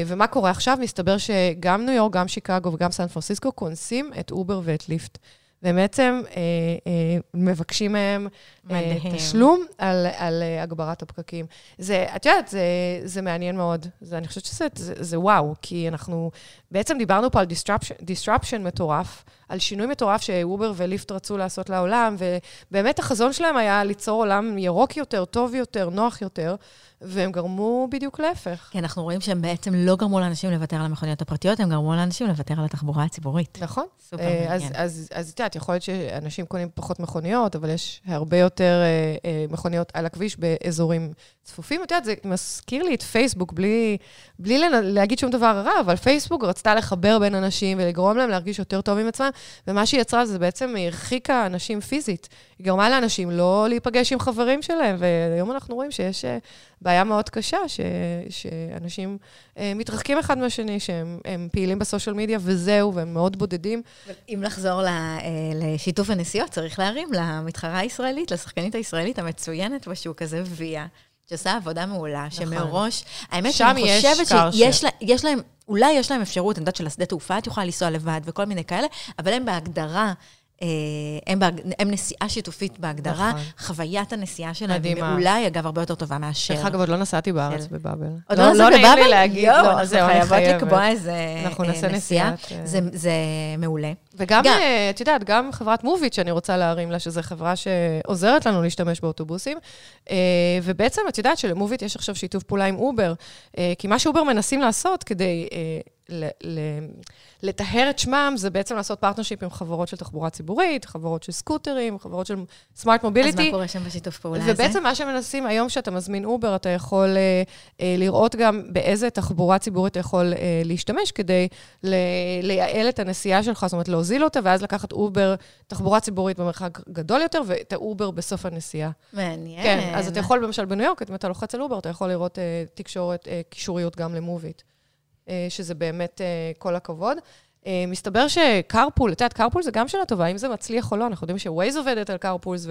[0.06, 0.78] ומה קורה עכשיו?
[0.82, 5.18] מסתבר שגם ניו יורק, גם שיקגו וגם סן פרנסיסקו קונסים את אובר ואת ליפט.
[5.64, 6.42] והם בעצם אה,
[6.88, 8.28] אה, מבקשים מהם
[8.72, 11.46] אה, תשלום על, על אה, הגברת הפקקים.
[11.78, 12.62] זה, את יודעת, זה,
[13.04, 13.86] זה מעניין מאוד.
[14.02, 16.32] זה, אני חושבת שזה זה, זה וואו, כי אנחנו
[16.72, 22.16] בעצם דיברנו פה על disruption, disruption מטורף, על שינוי מטורף שאובר וליפט רצו לעשות לעולם,
[22.72, 26.56] ובאמת החזון שלהם היה ליצור עולם ירוק יותר, טוב יותר, נוח יותר.
[27.02, 28.68] והם גרמו בדיוק להפך.
[28.72, 32.28] כי אנחנו רואים שהם בעצם לא גרמו לאנשים לוותר על המכוניות הפרטיות, הם גרמו לאנשים
[32.28, 33.58] לוותר על התחבורה הציבורית.
[33.62, 33.86] נכון.
[34.10, 34.72] סופר מעניין.
[34.76, 38.82] אז את יודעת, יכול להיות שאנשים קונים פחות מכוניות, אבל יש הרבה יותר
[39.50, 41.84] מכוניות על הכביש באזורים צפופים.
[41.84, 43.98] את יודעת, זה מזכיר לי את פייסבוק, בלי,
[44.40, 48.82] בלי להגיד שום דבר רע, אבל פייסבוק רצתה לחבר בין אנשים ולגרום להם להרגיש יותר
[48.82, 49.30] טוב עם עצמם,
[49.68, 52.30] ומה שהיא יצרה זה בעצם הרחיקה אנשים פיזית.
[52.60, 56.26] היא גרמה לאנשים לא להיפגש עם חברים שלהם, והיום אנחנו רואים שיש
[56.90, 57.80] בעיה מאוד קשה, ש,
[58.30, 59.18] שאנשים
[59.58, 63.82] אה, מתרחקים אחד מהשני, שהם פעילים בסושיאל מדיה וזהו, והם מאוד בודדים.
[64.30, 64.82] אם לחזור
[65.56, 70.86] לשיתוף הנסיעות, צריך להרים למתחרה הישראלית, לשחקנית הישראלית המצוינת בשוק הזה, ויה.
[71.30, 72.46] שעושה עבודה מעולה, נכון.
[72.46, 77.48] שמראש, האמת שאני חושבת שיש להם, אולי יש להם אפשרות, אני יודעת שלשדה תעופה את
[77.48, 78.88] יכולה לנסוע לבד וכל מיני כאלה,
[79.20, 80.14] אבל הם בהגדרה אה,
[81.28, 81.62] הם, בהג...
[81.80, 83.42] הם נסיעה שיתופית בהגדרה, נכון.
[83.60, 85.04] חוויית הנסיעה שלהם היא.
[85.04, 86.54] מעולה, היא אגב הרבה יותר טובה מאשר...
[86.56, 88.06] דרך אגב, עוד לא נסעתי בארץ של- בבאבל.
[88.30, 89.10] עוד לא נסעת נעים לי?
[89.10, 90.62] להגיד, יואו, לא, זהו, אני חייבות חייבת.
[90.62, 91.14] לקבוע איזה
[91.46, 92.32] אנחנו אה, נעשה נסיעה.
[92.32, 93.12] נסיעת, אה, זה- זה
[93.58, 93.92] מעולה.
[94.16, 98.46] וגם, גם- אה, את יודעת, גם חברת מוביט, שאני רוצה להרים לה, שזו חברה שעוזרת
[98.46, 99.58] לנו להשתמש באוטובוסים.
[100.12, 100.16] אה,
[100.64, 103.14] ובעצם, את יודעת שלמוביט יש עכשיו שיתוף פעולה עם אובר,
[103.58, 105.80] אה, כי מה שאובר מנסים לעשות כדי אה,
[107.44, 112.00] לטהר את שמם, זה בעצם לעשות partnership עם חברות של תחבורה ציבורית, חברות של סקוטרים,
[112.00, 112.36] חברות של
[112.76, 113.52] smart אז מה mobility.
[113.52, 114.52] קורה שם בשיתוף פעולה הזה?
[114.54, 117.44] ובעצם מה שמנסים, היום כשאתה מזמין אובר, אתה יכול אה,
[117.82, 121.48] אה, לראות גם באיזה תחבורה ציבורית אתה יכול אה, להשתמש כדי
[121.84, 121.96] ל-
[122.44, 125.36] לייעל את הנסיעה שלך, זאת אומרת, להוזיל אותה, ואז לקחת Uber,
[125.68, 128.92] תחבורה ציבורית במרחק גדול יותר, ואת ה Uber בסוף הנסיעה.
[129.14, 129.64] מעניין.
[129.64, 132.40] כן, אז אתה יכול, למשל בניו יורק, אם אתה לוחץ על Uber, אתה יכול לראות
[132.40, 134.62] אה, תקשורת, אה, קישוריות גם ל Moovit,
[135.50, 136.26] שזה באמת אה,
[136.58, 137.18] כל הכבוד.
[137.68, 140.98] אה, מסתבר ש carpool, את יודעת, carpool זה גם שאלה טובה, אם זה מצליח או
[140.98, 142.66] לא, אנחנו יודעים ש Waze עובדת על carpools,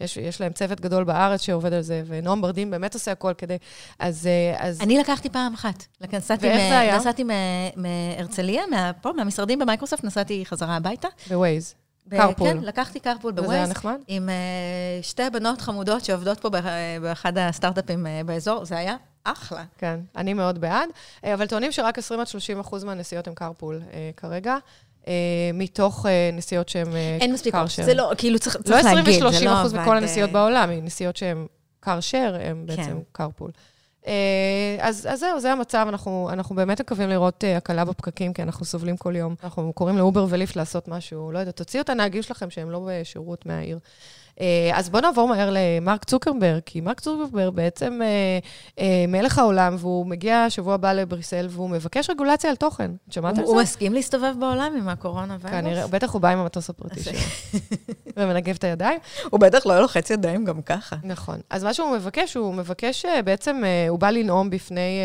[0.00, 3.56] ויש יש להם צוות גדול בארץ שעובד על זה, ונועם ברדין באמת עושה הכל כדי...
[3.98, 4.26] אז...
[4.26, 5.84] אה, אז אני לקחתי פעם אחת.
[6.12, 6.96] נסעתי ואיך מ- זה היה?
[6.96, 7.24] נסעתי
[7.76, 11.08] מהרצליה, מה- פה, מהמשרדים במייקרוסופט, נסעתי חזרה הביתה.
[11.30, 11.74] ב Waze.
[12.10, 12.48] Carpool.
[12.48, 13.70] כן, לקחתי carpool וזה היה ב Waze.
[13.70, 13.96] נחמד?
[14.08, 14.34] עם אה,
[15.02, 16.64] שתי בנות חמודות שעובדות פה באח-
[17.02, 19.64] באחד הסטארט-אפים אה, באזור, זה היה אחלה.
[19.78, 20.88] כן, אני מאוד בעד,
[21.24, 24.56] אה, אבל טוענים שרק 20 עד 30 אחוז מהנסיעות הם קרפול אה, כרגע,
[25.08, 27.54] אה, מתוך נסיעות שהן אה, אין מספיק.
[27.68, 30.30] זה לא, כאילו צריך לא צריך 20 להגיד, זה ו-30 לא אחוז עבד, מכל הנסיעות
[30.30, 31.46] בעולם, נסיעות שהן
[31.80, 32.98] קרשר, הן בעצם כן.
[33.12, 33.50] קרפול.
[34.06, 38.64] אה, אז, אז זהו, זה המצב, אנחנו, אנחנו באמת מקווים לראות הקלה בפקקים, כי אנחנו
[38.64, 39.34] סובלים כל יום.
[39.44, 43.46] אנחנו קוראים לאובר וליפט לעשות משהו, לא יודעת, תוציאו את הנהגים שלכם שהם לא בשירות
[43.46, 43.78] מהעיר.
[44.40, 48.38] אה, אז בואו נעבור מהר למרק צוקרברג, כי מרק צוקרברג בעצם אה,
[48.78, 52.90] אה, מלך העולם, והוא מגיע שבוע הבא לבריסל, והוא מבקש רגולציה על תוכן.
[53.08, 53.62] את שמעת על הוא זה?
[53.62, 55.60] מסכים להסתובב בעולם עם הקורונה וירוס?
[55.60, 57.18] כנראה, בטח הוא בא עם המטוס הפרטי שלו,
[58.16, 58.98] ומנגב את הידיים.
[59.30, 60.96] הוא בטח לא לוחץ ידיים גם ככה.
[61.04, 61.40] נכון.
[61.50, 65.00] אז מה שהוא מבקש, הוא מבקש בעצם, הוא בא לנאום בפני,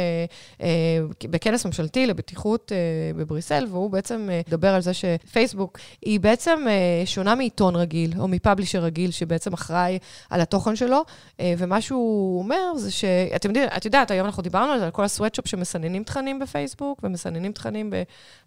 [1.24, 2.72] בכנס ממשלתי לבטיחות
[3.16, 6.66] בבריסל, והוא בעצם מדבר על זה שפייסבוק היא בעצם
[7.06, 10.00] שונה מעיתון רגיל, או מפאבלישר רגיל, שבעצם אחראי
[10.30, 11.04] על התוכן שלו,
[11.40, 13.04] אה, ומה שהוא אומר זה ש...
[13.36, 17.00] את יודעת, את יודעת, היום אנחנו דיברנו על זה, על כל הסוואטשופ שמסננים תכנים בפייסבוק,
[17.04, 17.94] ומסננים תכנים, ב,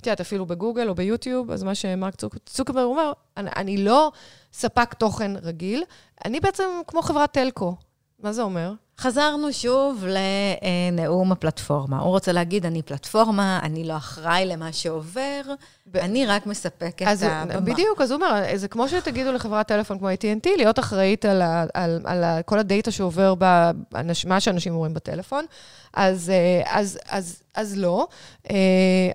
[0.01, 4.13] את יודעת, אפילו בגוגל או ביוטיוב, אז מה שמרק צוק, צוקרברג אומר, אני, אני לא
[4.53, 5.85] ספק תוכן רגיל,
[6.25, 7.77] אני בעצם כמו חברת טלקו.
[8.23, 8.73] מה זה אומר?
[9.01, 11.99] חזרנו שוב לנאום הפלטפורמה.
[11.99, 15.41] הוא רוצה להגיד, אני פלטפורמה, אני לא אחראי למה שעובר,
[15.87, 17.61] ב- אני רק מספק את הבמה.
[17.61, 21.65] בדיוק, אז הוא אומר, זה כמו שתגידו לחברת טלפון כמו AT&T, להיות אחראית על, ה,
[21.75, 25.45] על, על ה, כל הדאטה שעובר, במה שאנשים רואים בטלפון.
[25.95, 28.07] אז, אה, אז, אז, אז לא.
[28.51, 28.57] אה,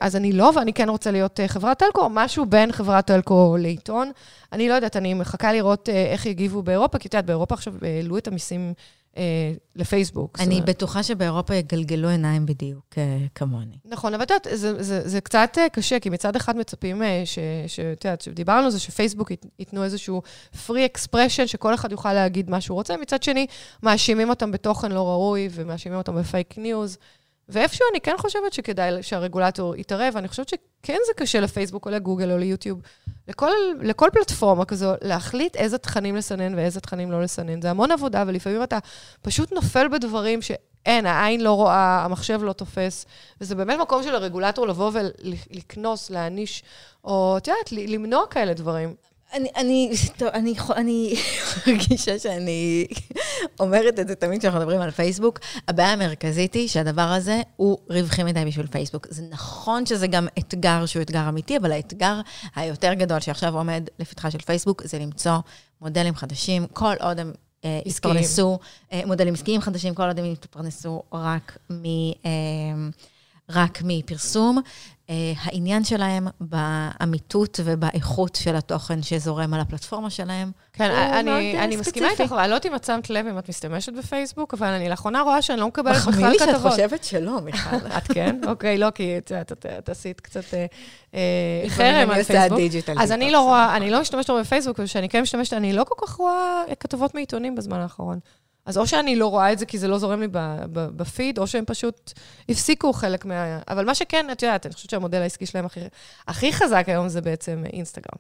[0.02, 3.58] אז אני לא, ואני כן רוצה להיות אה, חברת טלקו, או משהו בין חברת טלקו
[3.60, 4.12] לעיתון.
[4.54, 8.18] אני לא יודעת, אני מחכה לראות איך יגיבו באירופה, כי את יודעת, באירופה עכשיו העלו
[8.18, 8.74] את המיסים
[9.76, 10.38] לפייסבוק.
[10.38, 13.78] זאת אני אומרת- בטוחה שבאירופה יגלגלו עיניים בדיוק אה, כמוני.
[13.86, 17.24] נכון, אבל את יודעת, זה, זה, זה קצת אה, קשה, כי מצד אחד מצפים, אה,
[17.68, 20.22] שאת יודעת, דיברנו על זה, שפייסבוק ית- ייתנו איזשהו
[20.68, 23.48] free expression, שכל אחד יוכל להגיד מה שהוא רוצה, מצד שני,
[23.84, 26.98] מאשימים אותם בתוכן לא ראוי, ומאשימים אותם ב fake news.
[27.50, 32.32] ואיפשהו אני כן חושבת שכדאי שהרגולטור יתערב, אני חושבת שכן זה קשה לפייסבוק או לגוגל
[32.32, 32.82] או ליוטיוב,
[33.28, 37.62] לכל, לכל פלטפורמה כזו, להחליט איזה תכנים לסנן ואיזה תכנים לא לסנן.
[37.62, 38.80] זה המון עבודה, ולפעמים אתה
[39.22, 43.06] פשוט נופל בדברים שאין, העין לא רואה, המחשב לא תופס,
[43.42, 46.64] וזה באמת מקום של הרגולטור לבוא ולקנוס, להעניש,
[47.04, 48.96] או את יודעת, למנוע כאלה דברים.
[49.36, 51.16] אני, אני, טוב, אני, אני
[51.68, 52.88] מרגישה שאני
[53.60, 55.40] אומרת את זה תמיד כשאנחנו מדברים על פייסבוק.
[55.68, 59.08] הבעיה המרכזית היא שהדבר הזה הוא רווחי מדי בשביל פייסבוק.
[59.10, 62.22] זה נכון שזה גם אתגר שהוא אתגר אמיתי, אבל האתגר
[62.56, 65.38] היותר גדול שעכשיו עומד לפתחה של פייסבוק זה למצוא
[65.82, 67.34] מודלים חדשים, כל עוד הם
[67.66, 67.80] אה.
[67.86, 68.60] יתפרנסו,
[68.94, 71.84] אה, מודלים עסקיים חדשים, כל עוד הם יתפרנסו רק מ...
[72.26, 72.32] אה,
[73.50, 74.62] רק מפרסום.
[75.08, 75.12] Uh,
[75.44, 80.52] העניין שלהם באמיתות ובאיכות של התוכן שזורם על הפלטפורמה שלהם.
[80.74, 82.10] כן, הוא מאוד, אני, אה, אני מסכימה.
[82.10, 85.22] איתך, אני לא יודעת אם את שמת לב אם את משתמשת בפייסבוק, אבל אני לאחרונה
[85.22, 86.72] רואה שאני לא מקבלת מחמיא בכלל לי שאת כתבות.
[86.72, 87.76] חושבת שלא, מיכל.
[87.98, 88.40] את כן?
[88.48, 90.66] אוקיי, לא, כי את יודעת, את- את עשית קצת אה,
[91.14, 92.60] אה, חרם אני על פייסבוק.
[93.00, 93.32] אז אני.
[93.32, 97.16] לא רואה, אני לא משתמשת בפייסבוק, וכשאני כן משתמשת, אני לא כל כך רואה כתבות
[97.16, 98.20] מעיתונים בזמן האחרון.
[98.66, 100.28] אז או שאני לא רואה את זה כי זה לא זורם לי
[100.72, 102.14] בפיד, או שהם פשוט
[102.50, 103.60] הפסיקו חלק מה...
[103.68, 105.80] אבל מה שכן, את יודעת, אני חושבת שהמודל העסקי שלהם הכי,
[106.28, 108.18] הכי חזק היום זה בעצם אינסטגרם.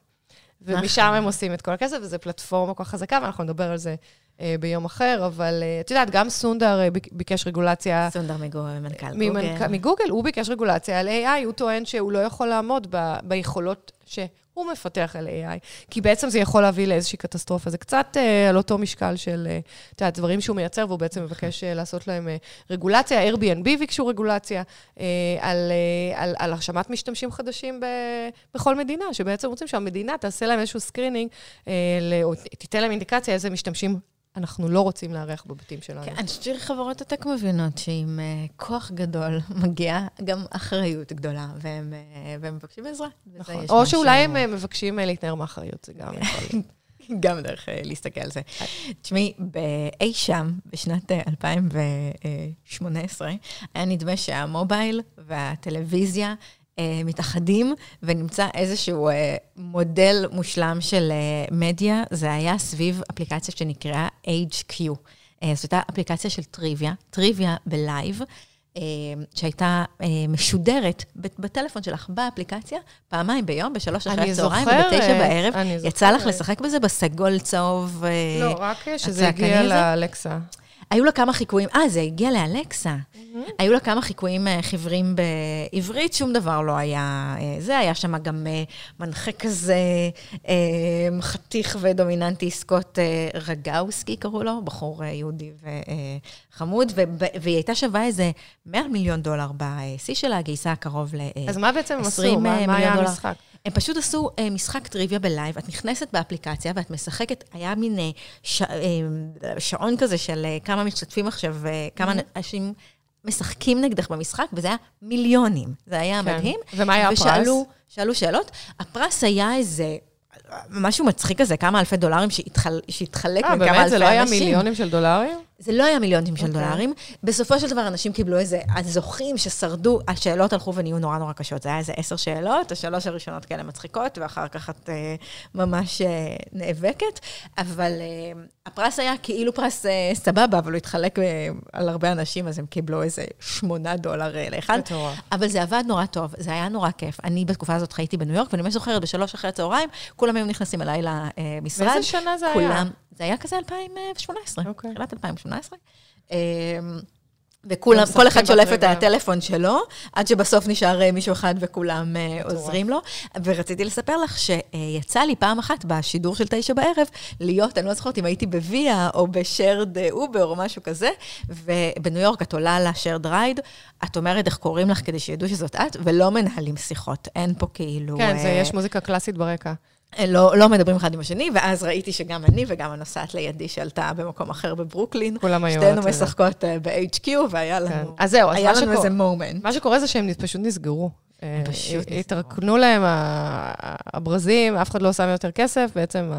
[0.62, 1.16] ומשם נכון.
[1.16, 3.96] הם עושים את כל הכסף, וזו פלטפורמה כל כך חזקה, ואנחנו נדבר על זה
[4.42, 8.64] אה, ביום אחר, אבל אה, את יודעת, גם סונדר אה, ביק- ביקש רגולציה סונדר מגו,
[8.82, 9.68] מנכ"ל גוגל.
[9.70, 14.26] מגוגל, הוא ביקש רגולציה על AI, הוא טוען שהוא לא יכול לעמוד ב- ביכולות שהוא
[14.56, 15.60] הוא מפתח על AI,
[15.92, 17.70] כי בעצם זה יכול להביא לאיזושהי קטסטרופה.
[17.70, 19.60] זה קצת אה, על אותו משקל של, אה,
[19.96, 22.38] את יודעת, דברים שהוא מייצר, והוא בעצם מבקש אה, לעשות להם אה,
[22.70, 23.32] רגולציה.
[23.32, 24.64] Airbnb ביקשו רגולציה
[25.00, 25.06] אה,
[25.40, 27.86] על, אה, על, על הרשמת משתמשים חדשים ב,
[28.54, 31.30] בכל מדינה, שבעצם רוצים שהמדינה תעשה להם איזשהו screening,
[31.68, 31.74] אה,
[32.24, 34.00] או תיתן להם אינדיקציה איזה משתמשים
[34.38, 36.06] אנחנו לא רוצים לארח בבתים שלנו.
[36.06, 38.22] כן, אני חושבת שחברות ה tech מבינות שעם uh,
[38.56, 41.96] כוח גדול מגיעה גם אחריות גדולה, והם, uh,
[42.42, 43.08] והם מבקשים עזרה.
[43.36, 43.66] נכון.
[43.70, 43.86] או.
[43.86, 46.62] שאולי הם uh, מבקשים uh, להתנער מאחריות, זה גם יכול
[47.24, 48.42] גם דרך להסתכל על זה.
[49.02, 53.32] תשמעי, באי שם, בשנת uh, 2018,
[53.74, 56.36] היה נדמה שהמובייל והטלוויזיה
[57.06, 62.04] מתאחדים, ונמצא איזשהו אה, מודל מושלם של אה, מדיה.
[62.12, 64.82] זה היה סביב אפליקציה שנקראה HQ.
[65.44, 68.22] אה, זאת הייתה אפליקציה של טריוויה, טריוויה בלייב.
[68.78, 68.82] אה,
[69.36, 75.54] שהייתה אה, משודרת בטלפון שלך באפליקציה, פעמיים ביום, בשלוש אחרי הצהריים ובתשע בערב.
[75.84, 78.04] יצא לך לשחק בזה בסגול צהוב
[78.40, 80.38] לא, רק שזה הגיע לאלקסה.
[80.92, 82.96] היו לה כמה חיקויים, אה, זה הגיע לאלקסה.
[83.36, 83.52] Mm-hmm.
[83.60, 87.36] היו לה כמה חיקויים אה, חיוורים בעברית, שום דבר לא היה...
[87.40, 88.64] אה, זה היה שם גם אה,
[89.00, 89.76] מנחה כזה,
[91.22, 93.00] חתיך ודומיננטי, סקוט
[93.48, 95.52] רגאוסקי קראו לו, בחור יהודי
[96.54, 96.92] וחמוד,
[97.42, 98.32] והיא הייתה שווה איזה
[98.66, 101.50] 100 מיליון דולר בשיא שלה, גייסה קרוב ל-20 מיליון דולר.
[101.50, 102.40] אז מה בעצם הם עשו?
[102.40, 103.36] מה היה המשחק?
[103.66, 107.98] הם פשוט עשו uh, משחק טריוויה ב live, את נכנסת באפליקציה ואת משחקת, היה מין
[107.98, 108.02] uh,
[108.44, 108.66] ש, uh,
[109.60, 112.14] שעון כזה של uh, כמה משתתפים עכשיו, uh, כמה.
[112.36, 112.74] אנשים
[113.26, 115.74] משחקים נגדך במשחק, וזה היה מיליונים.
[115.88, 116.36] זה היה כן.
[116.36, 116.60] מדהים.
[116.74, 117.76] ומה היה ושאלו, הפרס?
[117.88, 118.52] שאלו שאלות.
[118.80, 119.98] הפרס היה איזה...
[120.70, 123.74] משהו מצחיק כזה, כמה אלפי דולרים שהתחל, שהתחלק בין כמה אלפי אנשים.
[123.74, 123.90] אה, באמת?
[123.90, 125.38] זה לא היה מיליונים של דולרים?
[125.60, 126.50] זה לא היה מיליונים של okay.
[126.50, 126.94] דולרים.
[127.24, 131.64] בסופו של דבר, אנשים קיבלו איזה, הזוכים ששרדו, השאלות הלכו ונהיו נורא נורא קשות.
[131.64, 135.16] זה היה איזה עשר שאלות, השלוש הראשונות כאלה מצחיקות, ואחר כך את אה,
[135.56, 137.20] ממש אה, נאבקת.
[137.58, 142.48] אבל אה, הפרס היה כאילו פרס אה, סבבה, אבל הוא התחלק אה, על הרבה אנשים,
[142.48, 144.80] אז הם קיבלו איזה שמונה דולר אה, לאחד.
[145.32, 147.18] אבל זה עבד נורא טוב, זה היה נורא כיף.
[147.24, 150.82] אני בתקופה הזאת חייתי בניו יורק, ואני ממש זוכרת, בשלוש אחרי הצהריים, כולם היו נכנסים
[150.82, 151.88] אליי למשרד.
[151.88, 152.84] באיזה שנה זה כולם, היה?
[153.16, 154.92] זה היה כזה 2018, אוקיי.
[154.94, 155.78] תחילת 2018.
[156.32, 156.36] אמ,
[157.70, 159.80] וכולם, כל אחד שולף את הטלפון שלו,
[160.14, 163.02] עד שבסוף נשאר אה, מישהו אחד וכולם אה, עוזרים לו.
[163.44, 167.08] ורציתי לספר לך שיצא לי פעם אחת בשידור של תשע בערב,
[167.40, 171.10] להיות, אני לא זוכרת אם הייתי ב Via או ב shared Uber או משהו כזה,
[171.50, 173.60] ובניו יורק את עולה ל shared ride,
[174.04, 177.28] את אומרת איך קוראים לך כדי שידעו שזאת את, ולא מנהלים שיחות.
[177.36, 178.18] אין פה כאילו...
[178.18, 179.74] כן, זה, אה, יש מוזיקה קלאסית ברקע.
[180.28, 184.50] לא, לא מדברים אחד עם השני, ואז ראיתי שגם אני וגם הנוסעת לידי שעלתה במקום
[184.50, 185.38] אחר בברוקלין.
[185.42, 185.82] כולם היו...
[185.82, 188.24] שתינו משחקות אה, ב-HQ, והיה לנו, כן.
[188.24, 189.64] אז זהו, אז היה לנו איזה מומנט.
[189.64, 191.25] מה שקורה זה שהם פשוט נסגרו.
[191.44, 191.64] אה,
[192.20, 193.02] התרקנו להם
[194.14, 196.32] הברזים, אף אחד לא שם יותר כסף, בעצם...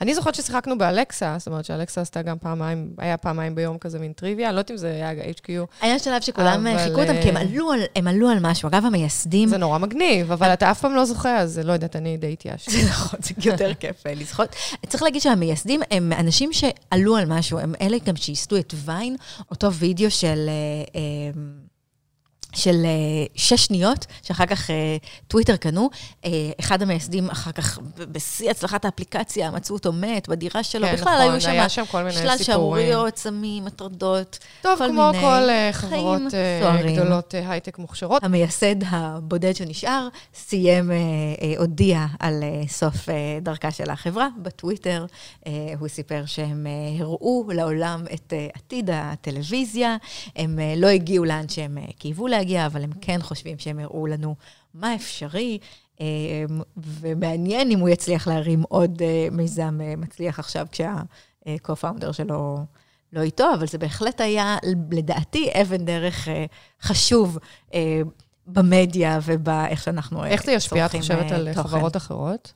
[0.00, 4.12] אני זוכרת ששיחקנו באלקסה, זאת אומרת שאלקסה עשתה גם פעמיים, היה פעמיים ביום כזה מין
[4.12, 5.48] טריוויה, אני לא יודעת אם זה היה HQ.
[5.80, 7.30] היה שלב שכולם חיכו אותם, כי
[7.96, 8.68] הם עלו על משהו.
[8.68, 9.48] אגב, המייסדים...
[9.48, 12.70] זה נורא מגניב, אבל אתה אף פעם לא זוכה, אז לא יודעת, אני די התייאשתי.
[12.70, 14.56] זה נכון, זה יותר כיף אה, לזכות.
[14.86, 19.16] צריך להגיד שהמייסדים הם אנשים שעלו על משהו, הם אלה גם שייסדו את ויין,
[19.50, 20.50] אותו וידאו של...
[22.52, 24.72] אה, של uh, שש שניות, שאחר כך uh,
[25.28, 25.90] טוויטר קנו.
[26.22, 26.26] Uh,
[26.60, 30.86] אחד המייסדים אחר כך, בשיא הצלחת האפליקציה, מצאו אותו מת בדירה שלו.
[30.86, 32.36] כן, בכלל, נכון, היו שם, היה שם כל מיני סיפורים.
[32.38, 38.24] שלל שערוריות, סמים, הטרדות, טוב, כל כמו מיני כל חברות uh, גדולות הייטק מוכשרות.
[38.24, 40.90] המייסד הבודד שנשאר, סיים,
[41.58, 43.08] הודיע על סוף
[43.42, 45.06] דרכה של החברה בטוויטר.
[45.78, 46.66] הוא סיפר שהם
[46.98, 49.96] הראו לעולם את עתיד הטלוויזיה.
[50.36, 52.41] הם לא הגיעו לאן שהם קייבו לה.
[52.42, 54.34] להגיע, אבל הם כן חושבים שהם הראו לנו
[54.74, 55.58] מה אפשרי,
[56.00, 56.06] אמ,
[56.76, 62.58] ומעניין אם הוא יצליח להרים עוד אה, מיזם אה, מצליח עכשיו כשה-co-founder שלו
[63.12, 64.56] לא איתו, אבל זה בהחלט היה,
[64.90, 66.44] לדעתי, אבן דרך אה,
[66.82, 67.38] חשוב
[68.46, 70.32] במדיה ובאיך שאנחנו צורכים תוכן.
[70.32, 72.52] איך זה ישפיע, את חושבת, על חברות אחרות?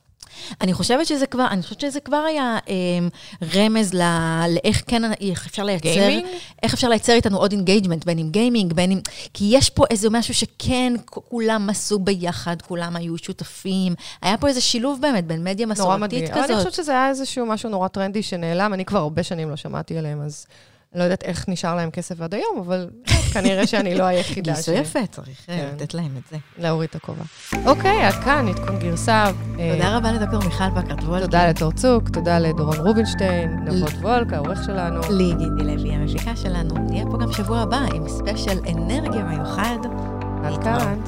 [0.61, 2.73] אני חושבת שזה כבר, אני חושבת שזה כבר היה אה,
[3.55, 4.01] רמז ל,
[4.49, 5.89] לאיך כן, איך אפשר לייצר...
[5.89, 6.25] Gaming?
[6.63, 8.99] איך אפשר לייצר איתנו עוד engagement, בין אם gaming, בין אם...
[9.33, 13.95] כי יש פה איזה משהו שכן, כולם עשו ביחד, כולם היו שותפים.
[14.21, 16.43] היה פה איזה שילוב באמת בין מדיה מסורתית כזאת.
[16.43, 19.55] אבל אני חושבת שזה היה איזשהו משהו נורא טרנדי שנעלם, אני כבר הרבה שנים לא
[19.55, 20.45] שמעתי עליהם, אז...
[20.93, 22.89] אני לא יודעת איך נשאר להם כסף עד היום, אבל
[23.33, 24.69] כנראה שאני לא היחידה ש...
[24.69, 25.67] גייסו יפה, צריך אה, כן.
[25.75, 26.37] לתת להם את זה.
[26.57, 27.23] להוריד את הכובע.
[27.65, 29.25] אוקיי, עד כאן עדכון גרסה.
[29.59, 31.25] אה, תודה רבה לדוקטור מיכל בקרט וולקי.
[31.25, 35.01] תודה לתור צוק, תודה לדורון רובינשטיין, נבות וולק, העורך שלנו.
[35.09, 36.77] לי גידי לוי, המפיקה שלנו.
[36.89, 39.77] נהיה פה גם שבוע הבא עם ספיישל אנרגיה מיוחד.
[40.43, 40.99] עד כאן.